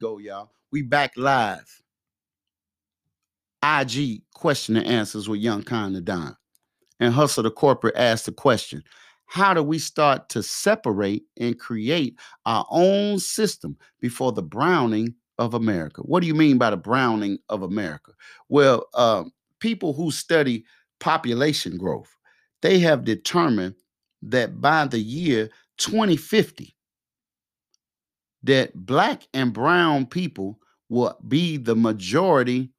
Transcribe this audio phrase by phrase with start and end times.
[0.00, 0.50] Go, y'all.
[0.70, 1.82] We back live.
[3.64, 5.64] IG question and answers with Young
[5.96, 6.36] of Don.
[7.00, 8.84] And Hustle the Corporate asked the question
[9.26, 12.16] How do we start to separate and create
[12.46, 16.02] our own system before the browning of America?
[16.02, 18.12] What do you mean by the browning of America?
[18.48, 20.64] Well, um, people who study
[21.00, 22.16] population growth,
[22.62, 23.74] they have determined
[24.22, 26.74] that by the year 2050,
[28.42, 32.70] that black and brown people will be the majority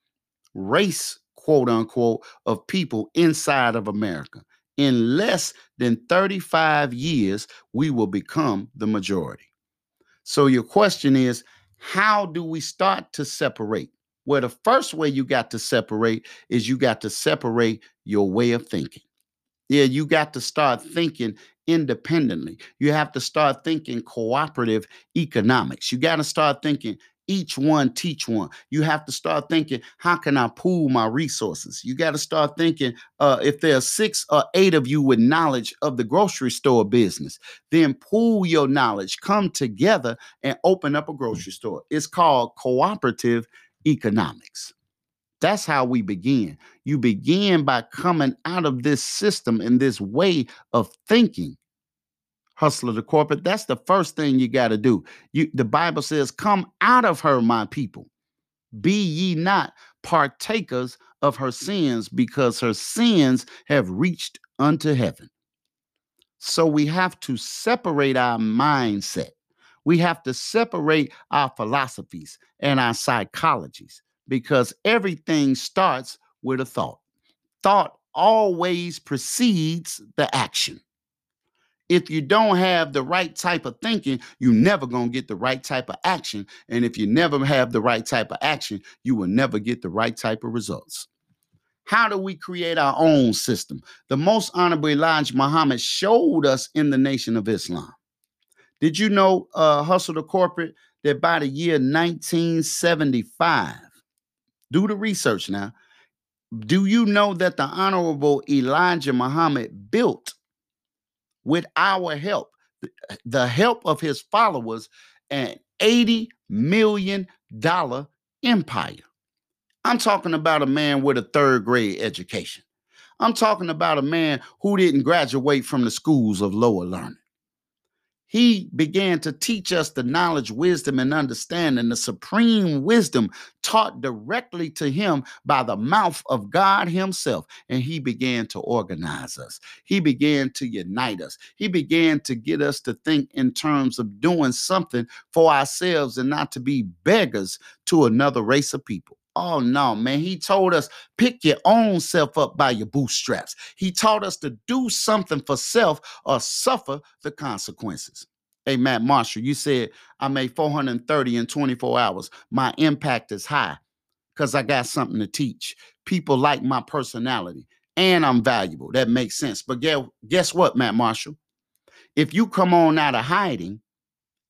[0.53, 4.41] race, quote unquote, of people inside of America.
[4.77, 9.43] In less than 35 years, we will become the majority.
[10.23, 11.43] So, your question is
[11.77, 13.89] how do we start to separate?
[14.25, 18.51] Well, the first way you got to separate is you got to separate your way
[18.51, 19.03] of thinking.
[19.69, 21.35] Yeah, you got to start thinking
[21.69, 22.57] independently.
[22.79, 25.91] You have to start thinking cooperative economics.
[25.91, 26.97] You got to start thinking
[27.29, 28.49] each one teach one.
[28.71, 31.81] You have to start thinking, how can I pool my resources?
[31.85, 35.19] You got to start thinking, uh, if there are six or eight of you with
[35.19, 37.37] knowledge of the grocery store business,
[37.69, 41.83] then pool your knowledge, come together and open up a grocery store.
[41.91, 43.45] It's called cooperative
[43.85, 44.73] economics.
[45.39, 46.57] That's how we begin.
[46.83, 51.55] You begin by coming out of this system and this way of thinking.
[52.59, 55.01] Hustler the corporate, that's the first thing you got to do.
[55.31, 58.09] You the Bible says, "Come out of her, my people.
[58.81, 59.71] Be ye not
[60.03, 65.29] partakers of her sins, because her sins have reached unto heaven."
[66.39, 69.31] So we have to separate our mindset.
[69.85, 76.99] We have to separate our philosophies and our psychologies because everything starts with a thought.
[77.63, 80.81] Thought always precedes the action.
[81.89, 85.63] If you don't have the right type of thinking, you never to get the right
[85.63, 86.45] type of action.
[86.69, 89.89] And if you never have the right type of action, you will never get the
[89.89, 91.07] right type of results.
[91.85, 93.81] How do we create our own system?
[94.09, 97.91] The most honorable Elijah Muhammad showed us in the Nation of Islam.
[98.79, 103.75] Did you know, uh, Hustle the Corporate, that by the year 1975,
[104.71, 105.73] do the research now.
[106.59, 110.33] Do you know that the Honorable Elijah Muhammad built
[111.49, 112.49] with our help,
[112.83, 114.87] uh, the help of his followers,
[115.29, 117.27] an $80 million
[118.43, 118.95] empire?
[119.83, 122.63] I'm talking about a man with a third grade education.
[123.19, 127.17] I'm talking about a man who didn't graduate from the schools of lower learning
[128.29, 133.29] he began to teach us the knowledge, wisdom, and understanding, the supreme wisdom
[133.63, 137.45] taught directly to him by the mouth of God Himself.
[137.69, 142.61] And he began to organize us, he began to unite us, he began to get
[142.61, 147.59] us to think in terms of doing something for ourselves and not to be beggars
[147.87, 149.18] to another race of people.
[149.35, 150.19] Oh no, man.
[150.19, 153.55] He told us pick your own self up by your bootstraps.
[153.77, 158.27] He taught us to do something for self or suffer the consequences.
[158.65, 159.89] Hey, Matt Marshall, you said
[160.19, 162.29] I made 430 in 24 hours.
[162.51, 163.77] My impact is high
[164.35, 165.75] because I got something to teach.
[166.05, 168.91] People like my personality and I'm valuable.
[168.91, 169.61] That makes sense.
[169.61, 169.79] But
[170.27, 171.37] guess what, Matt Marshall?
[172.15, 173.81] If you come on out of hiding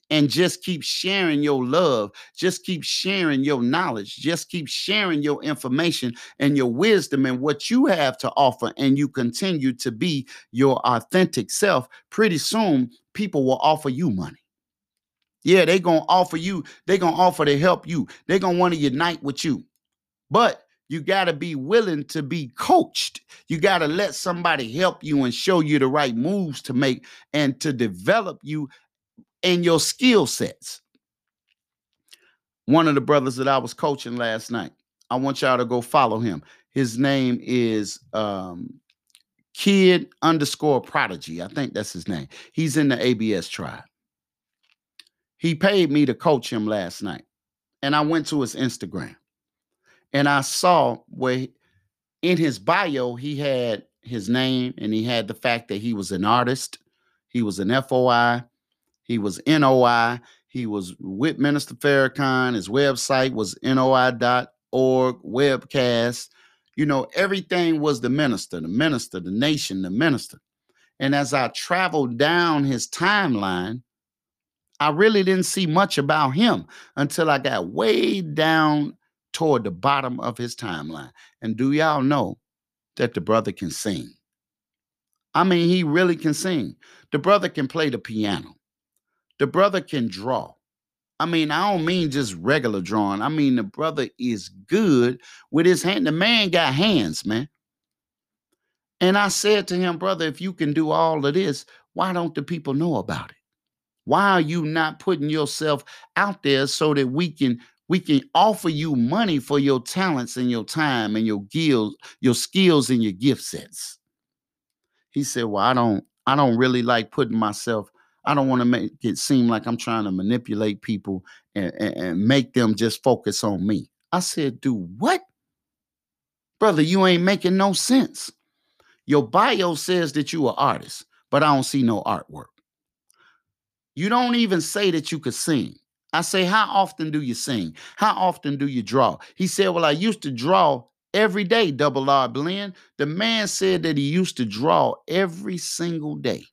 [0.10, 5.42] and just keep sharing your love, just keep sharing your knowledge, just keep sharing your
[5.44, 10.28] information and your wisdom and what you have to offer, and you continue to be
[10.52, 14.38] your authentic self, pretty soon people will offer you money.
[15.44, 18.80] Yeah, they're gonna offer you, they're gonna offer to help you, they're gonna want to
[18.80, 19.64] unite with you.
[20.30, 23.22] But you got to be willing to be coached.
[23.48, 27.06] You got to let somebody help you and show you the right moves to make
[27.32, 28.68] and to develop you
[29.44, 30.82] and your skill sets.
[32.66, 34.72] One of the brothers that I was coaching last night,
[35.10, 36.44] I want y'all to go follow him.
[36.72, 38.80] His name is um,
[39.56, 41.42] Kid underscore Prodigy.
[41.42, 42.28] I think that's his name.
[42.54, 43.84] He's in the ABS tribe.
[45.38, 47.24] He paid me to coach him last night.
[47.82, 49.16] And I went to his Instagram
[50.14, 51.48] and I saw where
[52.22, 56.12] in his bio he had his name and he had the fact that he was
[56.12, 56.78] an artist,
[57.30, 58.44] he was an FOI,
[59.10, 60.22] he was NOI.
[60.48, 62.54] He was with Minister Farrakhan.
[62.54, 66.30] His website was noi.org, webcast.
[66.76, 70.38] You know, everything was the minister, the minister, the nation, the minister.
[71.00, 73.82] And as I traveled down his timeline,
[74.80, 78.96] I really didn't see much about him until I got way down
[79.34, 81.12] toward the bottom of his timeline.
[81.42, 82.38] And do y'all know
[82.98, 84.14] that the brother can sing?
[85.34, 86.76] I mean, he really can sing.
[87.12, 88.54] The brother can play the piano.
[89.40, 90.54] The brother can draw.
[91.20, 93.22] I mean, I don't mean just regular drawing.
[93.22, 95.22] I mean, the brother is good
[95.52, 96.08] with his hand.
[96.08, 97.50] The man got hands, man.
[99.02, 102.36] And I said to him, brother, if you can do all of this, why don't
[102.36, 103.36] the people know about it?
[104.06, 105.84] Why are you not putting yourself
[106.16, 110.50] out there so that we can we can offer you money for your talents and
[110.50, 113.98] your time and your skills, your skills and your gift sets?
[115.12, 117.90] He said, Well, I don't, I don't really like putting myself,
[118.26, 121.24] I don't want to make it seem like I'm trying to manipulate people
[121.56, 123.90] and, and, and make them just focus on me.
[124.12, 125.22] I said, Do what?
[126.60, 128.32] Brother, you ain't making no sense.
[129.06, 132.46] Your bio says that you are an artist, but I don't see no artwork.
[133.96, 135.76] You don't even say that you could sing.
[136.14, 137.76] I say, How often do you sing?
[137.96, 139.18] How often do you draw?
[139.36, 140.84] He said, Well, I used to draw
[141.14, 142.74] every day, double R blend.
[142.98, 146.44] The man said that he used to draw every single day.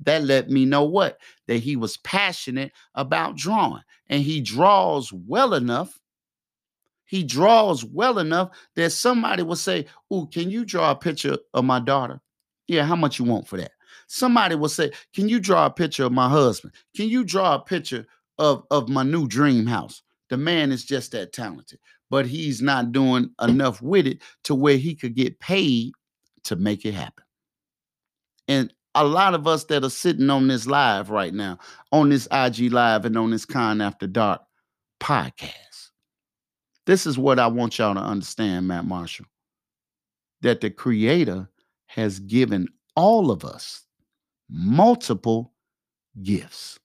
[0.00, 1.18] That let me know what?
[1.46, 6.00] That he was passionate about drawing and he draws well enough.
[7.04, 11.64] He draws well enough that somebody will say, Oh, can you draw a picture of
[11.64, 12.20] my daughter?
[12.66, 13.72] Yeah, how much you want for that?
[14.06, 16.74] Somebody will say, Can you draw a picture of my husband?
[16.96, 18.06] Can you draw a picture
[18.38, 20.02] of, of my new dream house?
[20.30, 21.78] The man is just that talented
[22.14, 25.92] but he's not doing enough with it to where he could get paid
[26.44, 27.24] to make it happen.
[28.46, 31.58] And a lot of us that are sitting on this live right now,
[31.92, 34.42] on this IG live and on this Con After Dark
[35.00, 35.90] podcast,
[36.86, 39.26] this is what I want y'all to understand, Matt Marshall,
[40.42, 41.48] that the Creator
[41.86, 43.84] has given all of us
[44.48, 45.52] multiple
[46.22, 46.78] gifts.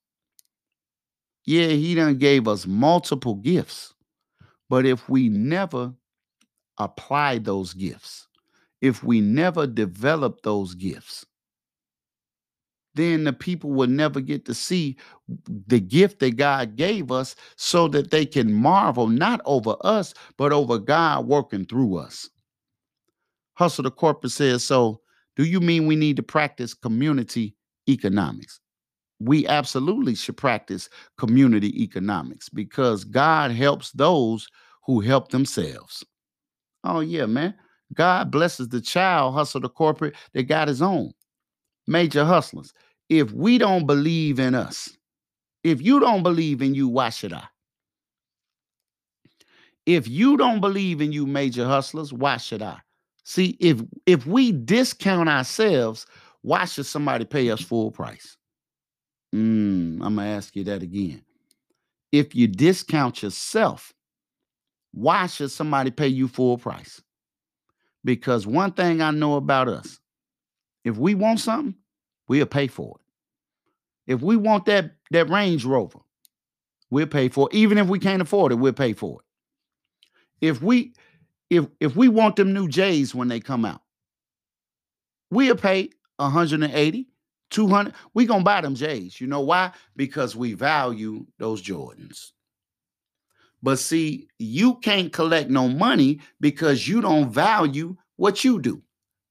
[1.45, 3.93] Yeah, he done gave us multiple gifts.
[4.69, 5.93] But if we never
[6.77, 8.27] apply those gifts,
[8.81, 11.25] if we never develop those gifts,
[12.99, 14.97] then the people will never get to see
[15.67, 20.51] the gift that God gave us so that they can marvel not over us, but
[20.51, 22.29] over God working through us.
[23.53, 25.01] Hustle the Corporate says, So,
[25.35, 27.55] do you mean we need to practice community
[27.87, 28.59] economics?
[29.19, 34.47] We absolutely should practice community economics because God helps those
[34.85, 36.05] who help themselves.
[36.83, 37.53] Oh, yeah, man.
[37.93, 41.11] God blesses the child, hustle the corporate that got his own.
[41.87, 42.73] Major hustlers.
[43.09, 44.95] If we don't believe in us,
[45.63, 47.45] if you don't believe in you, why should I?
[49.85, 52.79] If you don't believe in you, major hustlers, why should I?
[53.23, 56.05] See, if if we discount ourselves,
[56.41, 58.37] why should somebody pay us full price?
[59.33, 61.23] Mm, I'm gonna ask you that again.
[62.11, 63.93] If you discount yourself,
[64.91, 67.01] why should somebody pay you full price?
[68.03, 69.99] Because one thing I know about us,
[70.83, 71.75] if we want something,
[72.29, 74.13] we'll pay for it.
[74.13, 75.99] If we want that that Range Rover,
[76.89, 77.55] we'll pay for it.
[77.55, 80.47] Even if we can't afford it, we'll pay for it.
[80.47, 80.93] If we
[81.49, 83.81] if if we want them new J's when they come out,
[85.29, 87.07] we'll pay 180,
[87.49, 87.93] 200.
[88.13, 89.19] We gonna buy them J's.
[89.19, 89.71] You know why?
[89.95, 92.31] Because we value those Jordans.
[93.61, 98.81] But see, you can't collect no money because you don't value what you do.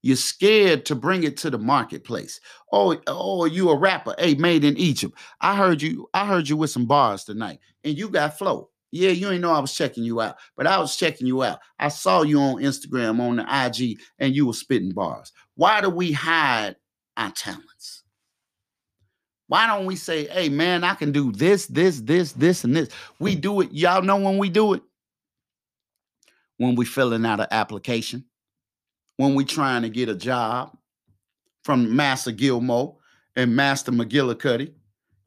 [0.03, 2.41] You're scared to bring it to the marketplace.
[2.73, 4.15] Oh, oh, you a rapper?
[4.19, 5.17] Hey, made in Egypt.
[5.41, 6.09] I heard you.
[6.15, 8.71] I heard you with some bars tonight, and you got flow.
[8.91, 11.59] Yeah, you ain't know I was checking you out, but I was checking you out.
[11.79, 15.33] I saw you on Instagram on the IG, and you were spitting bars.
[15.57, 16.77] Why do we hide
[17.17, 18.05] our talents?
[19.49, 22.91] Why don't we say, hey, man, I can do this, this, this, this, and this?
[23.19, 23.73] We do it.
[23.73, 24.83] Y'all know when we do it?
[26.59, 28.25] When we filling out an application,
[29.19, 30.75] when we trying to get a job
[31.65, 32.97] from Master Gilmore
[33.37, 34.73] and Master McGillicuddy,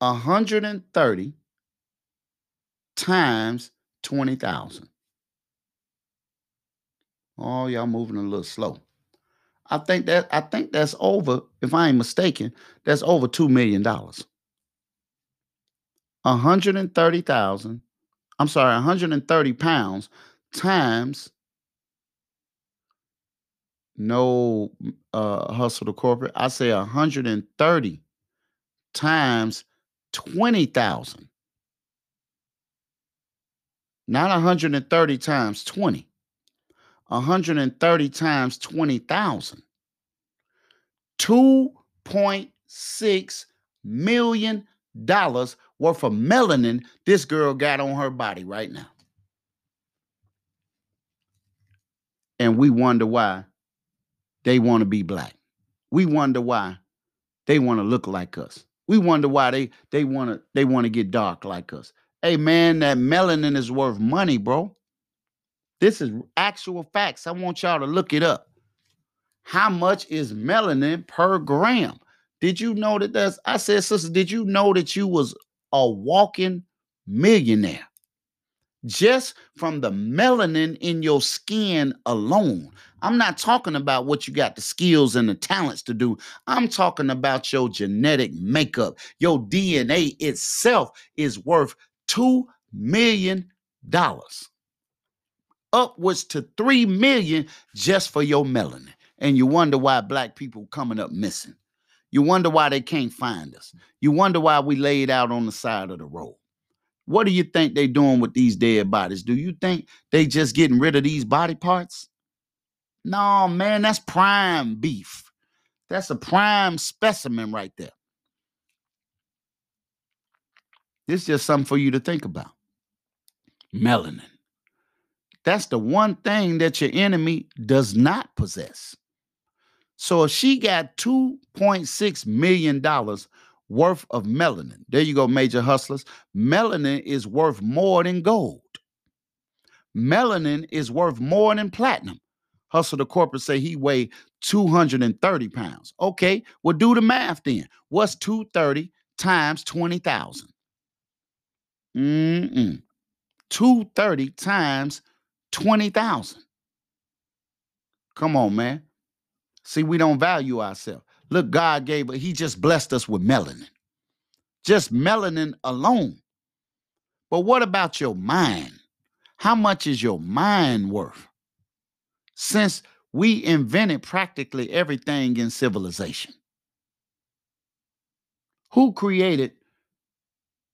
[0.00, 1.35] 130
[2.97, 3.71] times
[4.02, 4.88] 20,000.
[7.38, 8.78] Oh, y'all moving a little slow.
[9.71, 13.83] I think that I think that's over, if I ain't mistaken, that's over two million
[13.83, 14.26] dollars.
[16.23, 17.81] 130,000,
[18.38, 20.09] I'm sorry, 130 pounds
[20.52, 21.31] times
[23.97, 24.71] no
[25.12, 26.33] uh hustle to corporate.
[26.35, 28.00] I say 130
[28.95, 29.64] times
[30.26, 31.28] 20,000.
[34.08, 36.08] Not 130 times 20.
[37.06, 39.62] 130 times 20,000.
[41.20, 43.44] 2.6
[43.84, 44.66] million
[45.04, 48.88] dollars worth of melanin this girl got on her body right now.
[52.40, 53.44] And we wonder why
[54.44, 55.34] they want to be black.
[55.90, 56.78] We wonder why
[57.46, 58.64] they want to look like us.
[58.88, 61.92] We wonder why they they want to they want to get dark like us.
[62.23, 64.75] Hey man, that melanin is worth money, bro.
[65.80, 67.26] This is actual facts.
[67.26, 68.49] I want y'all to look it up.
[69.45, 71.99] How much is melanin per gram?
[72.40, 75.35] Did you know that that's I said, sister, did you know that you was
[75.73, 76.64] a walking
[77.07, 77.88] millionaire?
[78.87, 82.70] Just from the melanin in your skin alone.
[83.02, 86.16] I'm not talking about what you got the skills and the talents to do.
[86.47, 88.99] I'm talking about your genetic makeup.
[89.18, 91.75] Your DNA itself is worth
[92.08, 93.50] $2 million
[95.73, 98.92] upwards to 3 million just for your melanin.
[99.18, 101.54] And you wonder why black people coming up missing.
[102.11, 103.75] You wonder why they can't find us.
[104.00, 106.38] You wonder why we laid out on the side of the road.
[107.08, 109.22] What do you think they're doing with these dead bodies?
[109.22, 112.10] Do you think they just getting rid of these body parts?
[113.02, 115.24] No, man, that's prime beef.
[115.88, 117.92] That's a prime specimen right there.
[121.06, 122.50] This is just something for you to think about.
[123.74, 124.20] Melanin.
[125.44, 128.94] That's the one thing that your enemy does not possess.
[129.97, 132.82] So if she got $2.6 million
[133.69, 136.04] worth of melanin, there you go, major hustlers.
[136.37, 138.61] Melanin is worth more than gold.
[139.97, 142.19] Melanin is worth more than platinum.
[142.69, 145.95] Hustle the corporate say he weighed 230 pounds.
[146.00, 147.67] Okay, well, do the math then.
[147.89, 150.49] What's 230 times 20,000?
[151.97, 152.83] Mm-mm.
[153.50, 155.02] 230 times
[155.52, 156.43] 20,000.
[158.15, 158.83] Come on, man.
[159.65, 161.04] See, we don't value ourselves.
[161.30, 163.69] Look, God gave it, He just blessed us with melanin.
[164.64, 166.19] Just melanin alone.
[167.30, 168.73] But what about your mind?
[169.36, 171.28] How much is your mind worth?
[172.34, 176.34] Since we invented practically everything in civilization.
[178.73, 179.52] Who created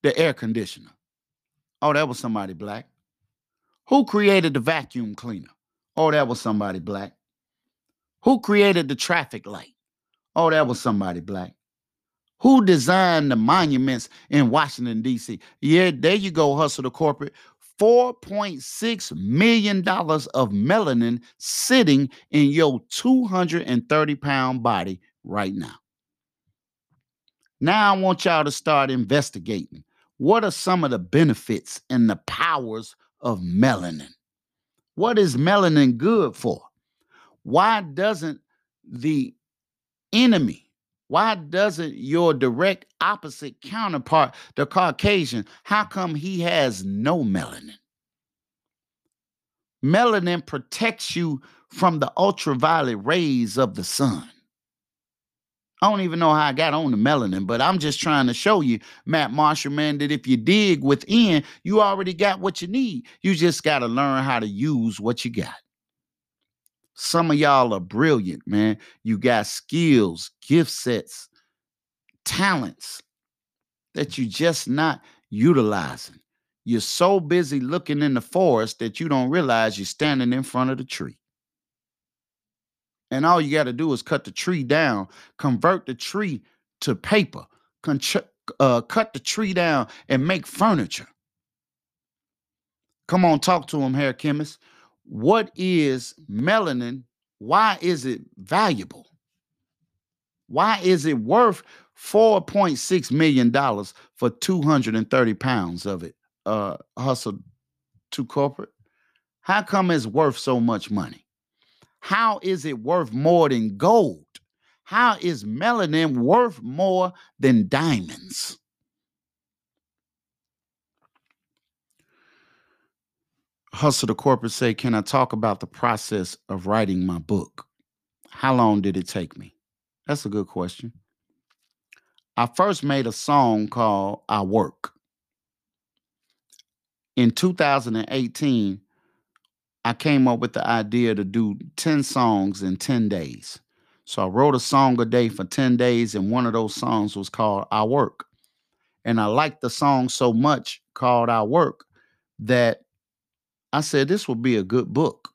[0.03, 0.91] the air conditioner?
[1.81, 2.87] Oh, that was somebody black.
[3.87, 5.49] Who created the vacuum cleaner?
[5.95, 7.13] Oh, that was somebody black.
[8.23, 9.74] Who created the traffic light?
[10.35, 11.53] Oh, that was somebody black.
[12.39, 15.39] Who designed the monuments in Washington, D.C.?
[15.61, 17.33] Yeah, there you go, hustle the corporate.
[17.79, 25.75] $4.6 million of melanin sitting in your 230 pound body right now.
[27.59, 29.83] Now I want y'all to start investigating.
[30.17, 32.95] What are some of the benefits and the powers
[33.25, 34.13] of melanin.
[34.93, 36.61] What is melanin good for?
[37.43, 38.39] Why doesn't
[38.89, 39.35] the
[40.23, 40.69] enemy,
[41.07, 47.75] why doesn't your direct opposite counterpart, the Caucasian, how come he has no melanin?
[49.83, 54.27] Melanin protects you from the ultraviolet rays of the sun.
[55.81, 58.33] I don't even know how I got on the melanin, but I'm just trying to
[58.33, 62.67] show you, Matt Marshall, man, that if you dig within, you already got what you
[62.67, 63.05] need.
[63.21, 65.53] You just got to learn how to use what you got.
[66.95, 68.77] Some of y'all are brilliant, man.
[69.03, 71.27] You got skills, gift sets,
[72.23, 73.01] talents
[73.93, 76.19] that you just not utilizing.
[76.63, 80.71] You're so busy looking in the forest that you don't realize you're standing in front
[80.71, 81.17] of the tree.
[83.11, 86.41] And all you got to do is cut the tree down, convert the tree
[86.81, 87.45] to paper,
[88.59, 91.07] uh, cut the tree down and make furniture.
[93.07, 94.59] Come on, talk to him, hair chemist.
[95.05, 97.03] What is melanin?
[97.39, 99.07] Why is it valuable?
[100.47, 101.63] Why is it worth
[101.97, 103.51] $4.6 million
[104.15, 106.15] for 230 pounds of it?
[106.45, 107.39] Uh, hustle
[108.11, 108.69] to corporate.
[109.41, 111.25] How come it's worth so much money?
[111.99, 114.25] How is it worth more than gold?
[114.83, 118.59] How is melanin worth more than diamonds?
[123.75, 127.67] Hustle the Corporate say, Can I talk about the process of writing my book?
[128.29, 129.53] How long did it take me?
[130.07, 130.93] That's a good question.
[132.37, 134.93] I first made a song called I Work.
[137.17, 138.79] In 2018,
[139.83, 143.59] I came up with the idea to do 10 songs in 10 days.
[144.05, 147.17] So I wrote a song a day for 10 days, and one of those songs
[147.17, 148.23] was called I Work.
[149.03, 151.83] And I liked the song so much called I Work
[152.39, 152.84] that
[153.75, 155.31] I said this will be a good book.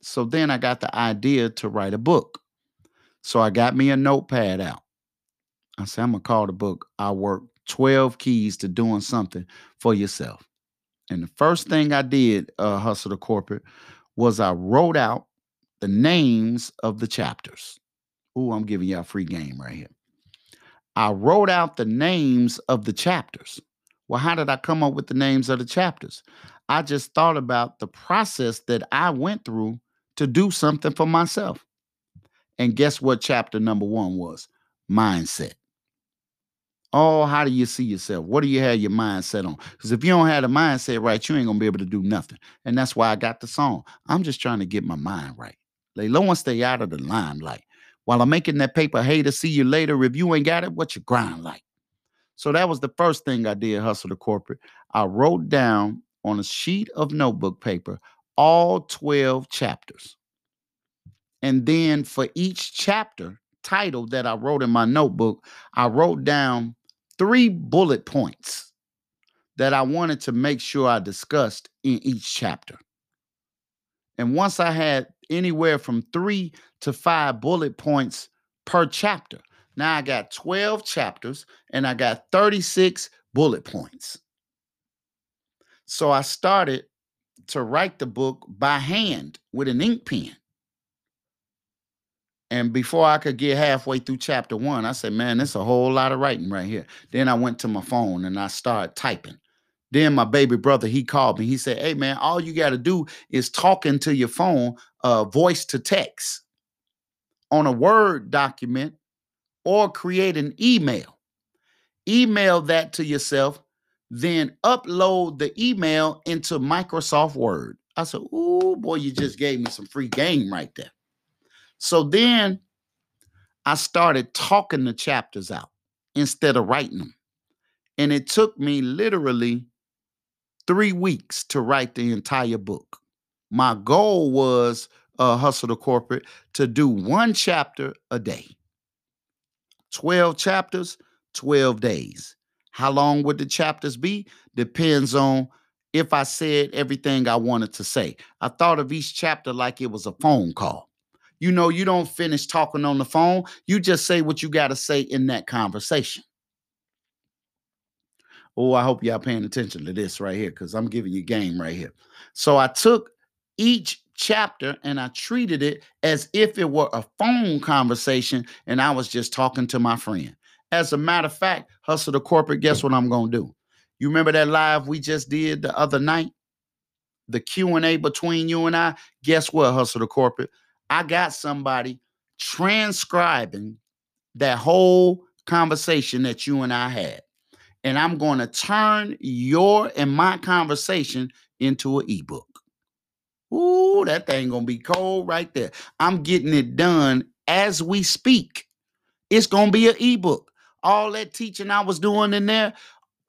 [0.00, 2.40] So then I got the idea to write a book.
[3.22, 4.82] So I got me a notepad out.
[5.76, 9.44] I said, I'm going to call the book I Work 12 Keys to Doing Something
[9.80, 10.46] for Yourself.
[11.10, 13.64] And the first thing I did, uh, Hustle the Corporate,
[14.14, 15.26] was I wrote out
[15.80, 17.80] the names of the chapters.
[18.38, 19.90] Ooh, I'm giving y'all free game right here.
[20.94, 23.60] I wrote out the names of the chapters.
[24.08, 26.22] Well, how did I come up with the names of the chapters?
[26.68, 29.80] I just thought about the process that I went through
[30.16, 31.64] to do something for myself.
[32.58, 34.48] And guess what chapter number one was?
[34.90, 35.54] Mindset.
[36.92, 38.24] Oh, how do you see yourself?
[38.24, 39.56] What do you have your mindset on?
[39.72, 42.02] Because if you don't have the mindset right, you ain't gonna be able to do
[42.02, 42.38] nothing.
[42.64, 43.82] And that's why I got the song.
[44.06, 45.56] I'm just trying to get my mind right.
[45.96, 47.64] Lay low and stay out of the limelight.
[48.04, 50.04] While I'm making that paper, hey, to see you later.
[50.04, 51.64] If you ain't got it, what you grind like?
[52.36, 54.58] So that was the first thing I did, hustle the corporate.
[54.92, 58.00] I wrote down on a sheet of notebook paper
[58.36, 60.16] all 12 chapters.
[61.42, 66.74] And then for each chapter title that I wrote in my notebook, I wrote down
[67.18, 68.72] three bullet points
[69.56, 72.78] that I wanted to make sure I discussed in each chapter.
[74.18, 78.28] And once I had anywhere from three to five bullet points
[78.64, 79.38] per chapter,
[79.76, 84.18] now I got 12 chapters and I got 36 bullet points.
[85.86, 86.84] So I started
[87.48, 90.36] to write the book by hand with an ink pen.
[92.50, 95.92] And before I could get halfway through chapter one, I said, man, that's a whole
[95.92, 96.86] lot of writing right here.
[97.10, 99.38] Then I went to my phone and I started typing.
[99.90, 101.46] Then my baby brother, he called me.
[101.46, 105.24] He said, hey, man, all you got to do is talk into your phone, uh,
[105.24, 106.42] voice to text
[107.50, 108.94] on a Word document
[109.64, 111.18] or create an email.
[112.08, 113.60] Email that to yourself,
[114.10, 117.78] then upload the email into Microsoft Word.
[117.96, 120.90] I said, oh, boy, you just gave me some free game right there.
[121.78, 122.60] So then
[123.64, 125.70] I started talking the chapters out
[126.14, 127.14] instead of writing them.
[127.96, 129.64] And it took me literally
[130.66, 132.98] three weeks to write the entire book.
[133.50, 136.24] My goal was uh, Hustle the Corporate
[136.54, 138.48] to do one chapter a day.
[139.94, 140.98] 12 chapters,
[141.34, 142.36] 12 days.
[142.72, 144.26] How long would the chapters be?
[144.54, 145.48] Depends on
[145.92, 148.16] if I said everything I wanted to say.
[148.40, 150.90] I thought of each chapter like it was a phone call.
[151.38, 153.44] You know, you don't finish talking on the phone.
[153.66, 156.24] You just say what you got to say in that conversation.
[158.56, 161.60] Oh, I hope y'all paying attention to this right here because I'm giving you game
[161.60, 161.92] right here.
[162.34, 163.10] So I took
[163.56, 168.90] each chapter and I treated it as if it were a phone conversation and I
[168.90, 170.34] was just talking to my friend.
[170.72, 173.54] As a matter of fact, hustle the corporate, guess what I'm going to do?
[173.98, 176.30] You remember that live we just did the other night?
[177.28, 178.94] The Q&A between you and I?
[179.22, 180.50] Guess what, hustle the corporate?
[180.90, 182.00] I got somebody
[182.38, 183.76] transcribing
[184.34, 187.22] that whole conversation that you and I had.
[187.84, 192.53] And I'm going to turn your and my conversation into an ebook.
[193.54, 195.70] Ooh, that thing gonna be cold right there.
[196.00, 198.66] I'm getting it done as we speak.
[199.30, 200.50] It's gonna be an ebook.
[200.82, 202.74] All that teaching I was doing in there,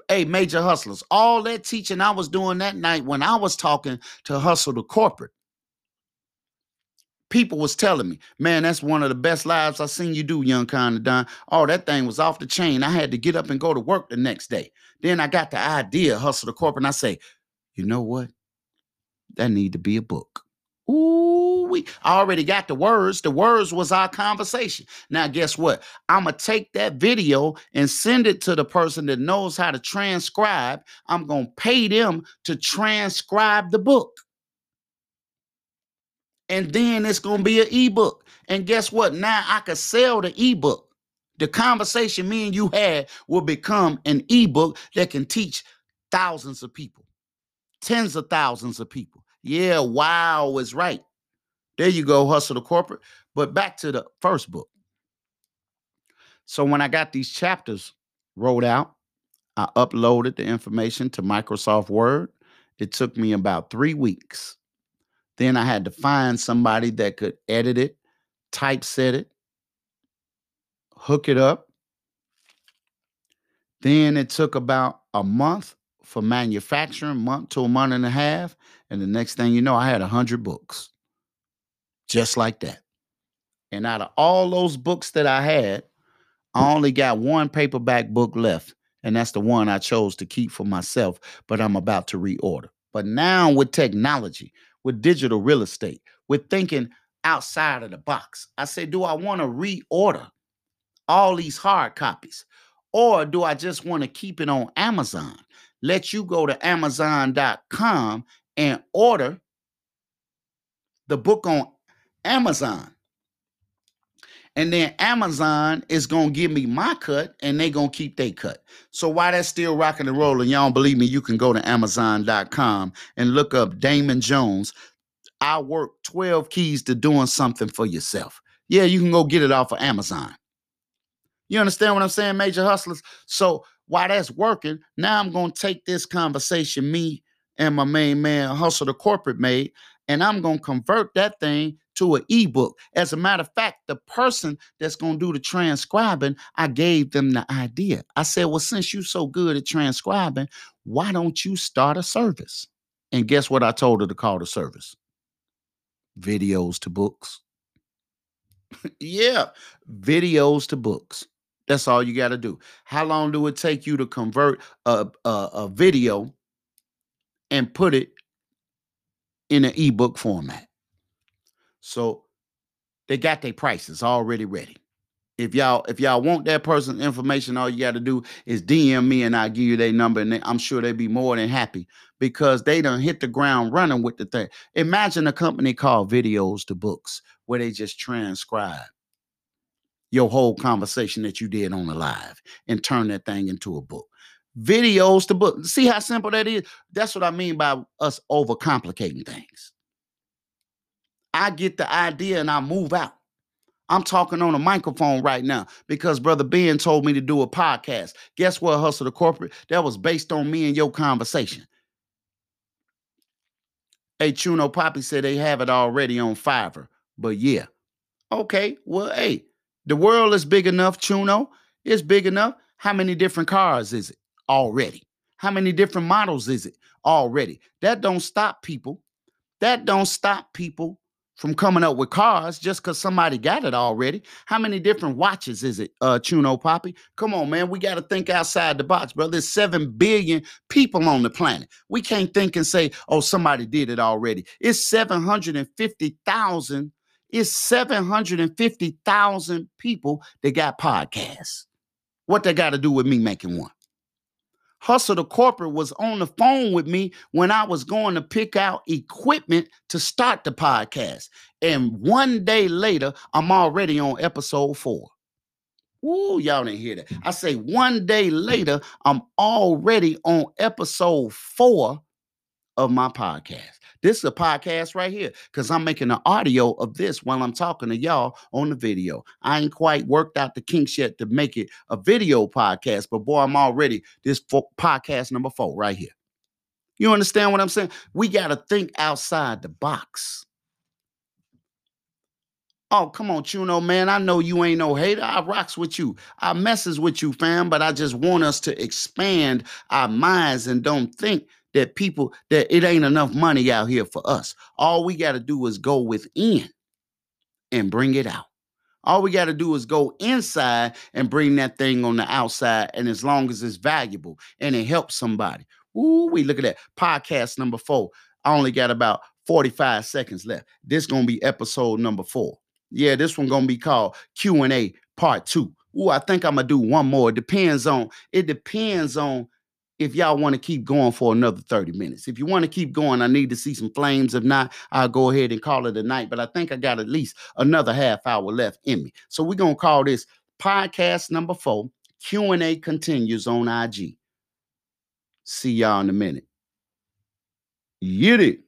[0.09, 3.99] hey, major hustlers, all that teaching I was doing that night when I was talking
[4.25, 5.31] to Hustle the Corporate,
[7.29, 10.41] people was telling me, man, that's one of the best lives I seen you do,
[10.41, 11.27] young kind of Don.
[11.49, 12.83] Oh, that thing was off the chain.
[12.83, 14.71] I had to get up and go to work the next day.
[15.01, 17.19] Then I got the idea, hustle the corporate, and I say,
[17.75, 18.29] you know what?
[19.37, 20.41] That need to be a book.
[20.89, 23.21] Ooh, we already got the words.
[23.21, 24.85] The words was our conversation.
[25.09, 25.83] Now, guess what?
[26.09, 29.79] I'm gonna take that video and send it to the person that knows how to
[29.79, 30.81] transcribe.
[31.07, 34.11] I'm gonna pay them to transcribe the book
[36.49, 38.25] and then it's going to be an ebook.
[38.47, 39.13] And guess what?
[39.13, 40.93] Now I could sell the ebook.
[41.37, 45.63] The conversation me and you had will become an ebook that can teach
[46.11, 47.04] thousands of people,
[47.85, 49.23] tens of thousands of people.
[49.43, 51.01] Yeah, wow is right.
[51.77, 53.01] There you go, hustle the corporate.
[53.35, 54.67] But back to the first book.
[56.45, 57.93] So when I got these chapters
[58.35, 58.95] wrote out,
[59.55, 62.29] I uploaded the information to Microsoft Word
[62.79, 64.57] It took me about three weeks.
[65.37, 67.97] Then I had to find somebody that could edit it,
[68.51, 69.31] typeset it,
[70.97, 71.67] hook it up.
[73.81, 78.55] Then it took about a month for manufacturing, month to a month and a half.
[78.89, 80.89] And the next thing you know, I had a hundred books.
[82.07, 82.79] Just like that.
[83.71, 85.83] And out of all those books that I had,
[86.53, 88.75] I only got one paperback book left.
[89.03, 92.69] And that's the one I chose to keep for myself, but I'm about to reorder.
[92.93, 96.89] But now with technology, with digital real estate, with thinking
[97.23, 100.29] outside of the box, I say, do I want to reorder
[101.07, 102.45] all these hard copies?
[102.93, 105.35] Or do I just want to keep it on Amazon?
[105.81, 108.25] Let you go to Amazon.com
[108.57, 109.39] and order
[111.07, 111.67] the book on
[112.23, 112.91] Amazon.
[114.57, 118.63] And then Amazon is gonna give me my cut and they gonna keep their cut.
[118.91, 121.67] So while that's still rocking and rolling, y'all don't believe me, you can go to
[121.67, 124.73] Amazon.com and look up Damon Jones.
[125.41, 128.41] I work 12 keys to doing something for yourself.
[128.69, 130.33] Yeah, you can go get it off of Amazon.
[131.49, 133.01] You understand what I'm saying, major hustlers?
[133.25, 137.23] So while that's working, now I'm gonna take this conversation, me
[137.57, 139.71] and my main man, Hustle the Corporate Made,
[140.07, 142.77] and I'm gonna convert that thing to an ebook.
[142.93, 147.11] As a matter of fact, the person that's going to do the transcribing, I gave
[147.11, 148.03] them the idea.
[148.15, 150.47] I said, Well, since you're so good at transcribing,
[150.83, 152.67] why don't you start a service?
[153.11, 154.95] And guess what I told her to call the service?
[156.19, 157.41] Videos to books.
[158.99, 159.47] yeah,
[160.01, 161.25] videos to books.
[161.67, 162.59] That's all you got to do.
[162.83, 166.33] How long do it take you to convert a, a, a video
[167.49, 168.11] and put it
[169.49, 170.67] in an ebook format?
[171.81, 172.23] So
[173.07, 174.77] they got their prices already ready.
[175.37, 179.05] If y'all if y'all want that person's information, all you got to do is DM
[179.05, 181.87] me and I'll give you their number, and I'm sure they'd be more than happy
[182.19, 184.47] because they done hit the ground running with the thing.
[184.75, 188.79] Imagine a company called Videos to Books where they just transcribe
[190.15, 193.81] your whole conversation that you did on the live and turn that thing into a
[193.81, 194.07] book.
[194.59, 195.65] Videos to book.
[195.65, 196.63] See how simple that is?
[196.93, 199.73] That's what I mean by us overcomplicating things.
[201.33, 203.13] I get the idea and I move out.
[203.89, 207.47] I'm talking on a microphone right now because Brother Ben told me to do a
[207.47, 208.13] podcast.
[208.37, 209.51] Guess what, Hustle the Corporate?
[209.69, 211.67] That was based on me and your conversation.
[214.17, 216.87] Hey, Chuno Poppy said they have it already on Fiverr.
[217.17, 217.65] But yeah.
[218.31, 219.43] Okay, well, hey,
[219.85, 221.47] the world is big enough, Chuno.
[221.83, 222.55] It's big enough.
[222.77, 224.17] How many different cars is it
[224.49, 225.03] already?
[225.37, 227.59] How many different models is it already?
[227.81, 229.01] That don't stop people.
[229.61, 230.99] That don't stop people
[231.35, 234.23] from coming up with cars just because somebody got it already.
[234.45, 236.95] How many different watches is it, uh, Chuno Poppy?
[237.17, 237.69] Come on, man.
[237.69, 239.27] We got to think outside the box, bro.
[239.27, 241.69] There's 7 billion people on the planet.
[241.89, 244.45] We can't think and say, oh, somebody did it already.
[244.59, 246.91] It's 750,000.
[247.29, 251.65] It's 750,000 people that got podcasts.
[252.27, 253.71] What they got to do with me making one?
[254.79, 258.55] Hustle the Corporate was on the phone with me when I was going to pick
[258.55, 261.29] out equipment to start the podcast.
[261.61, 265.09] And one day later, I'm already on episode four.
[266.03, 267.11] Ooh, y'all didn't hear that.
[267.23, 271.99] I say one day later, I'm already on episode four
[272.77, 273.79] of my podcast.
[274.05, 277.53] This is a podcast right here because I'm making an audio of this while I'm
[277.53, 279.25] talking to y'all on the video.
[279.41, 283.25] I ain't quite worked out the kinks yet to make it a video podcast, but
[283.25, 286.11] boy, I'm already this podcast number four right here.
[286.99, 287.89] You understand what I'm saying?
[288.13, 290.45] We got to think outside the box.
[292.91, 294.07] Oh, come on, Chuno, man.
[294.07, 295.23] I know you ain't no hater.
[295.23, 296.15] I rocks with you.
[296.37, 300.83] I messes with you, fam, but I just want us to expand our minds and
[300.83, 304.55] don't think that people that it ain't enough money out here for us.
[304.77, 306.69] All we got to do is go within
[307.71, 308.45] and bring it out.
[309.03, 312.89] All we got to do is go inside and bring that thing on the outside.
[312.93, 315.67] And as long as it's valuable and it helps somebody.
[315.95, 316.77] Ooh, we look at that.
[316.97, 318.09] Podcast number four.
[318.43, 320.67] I only got about 45 seconds left.
[320.83, 322.57] This gonna be episode number four.
[322.89, 325.73] Yeah, this one gonna be called Q&A part two.
[325.99, 327.29] Ooh, I think I'm gonna do one more.
[327.29, 329.47] It depends on, it depends on
[329.97, 332.27] if y'all want to keep going for another 30 minutes.
[332.27, 334.35] If you want to keep going, I need to see some flames.
[334.35, 336.29] If not, I'll go ahead and call it a night.
[336.29, 339.13] But I think I got at least another half hour left in me.
[339.29, 340.25] So we're going to call this
[340.59, 341.89] podcast number four.
[342.21, 344.17] Q&A continues on IG.
[345.43, 346.45] See y'all in a minute.
[348.01, 348.64] Get it.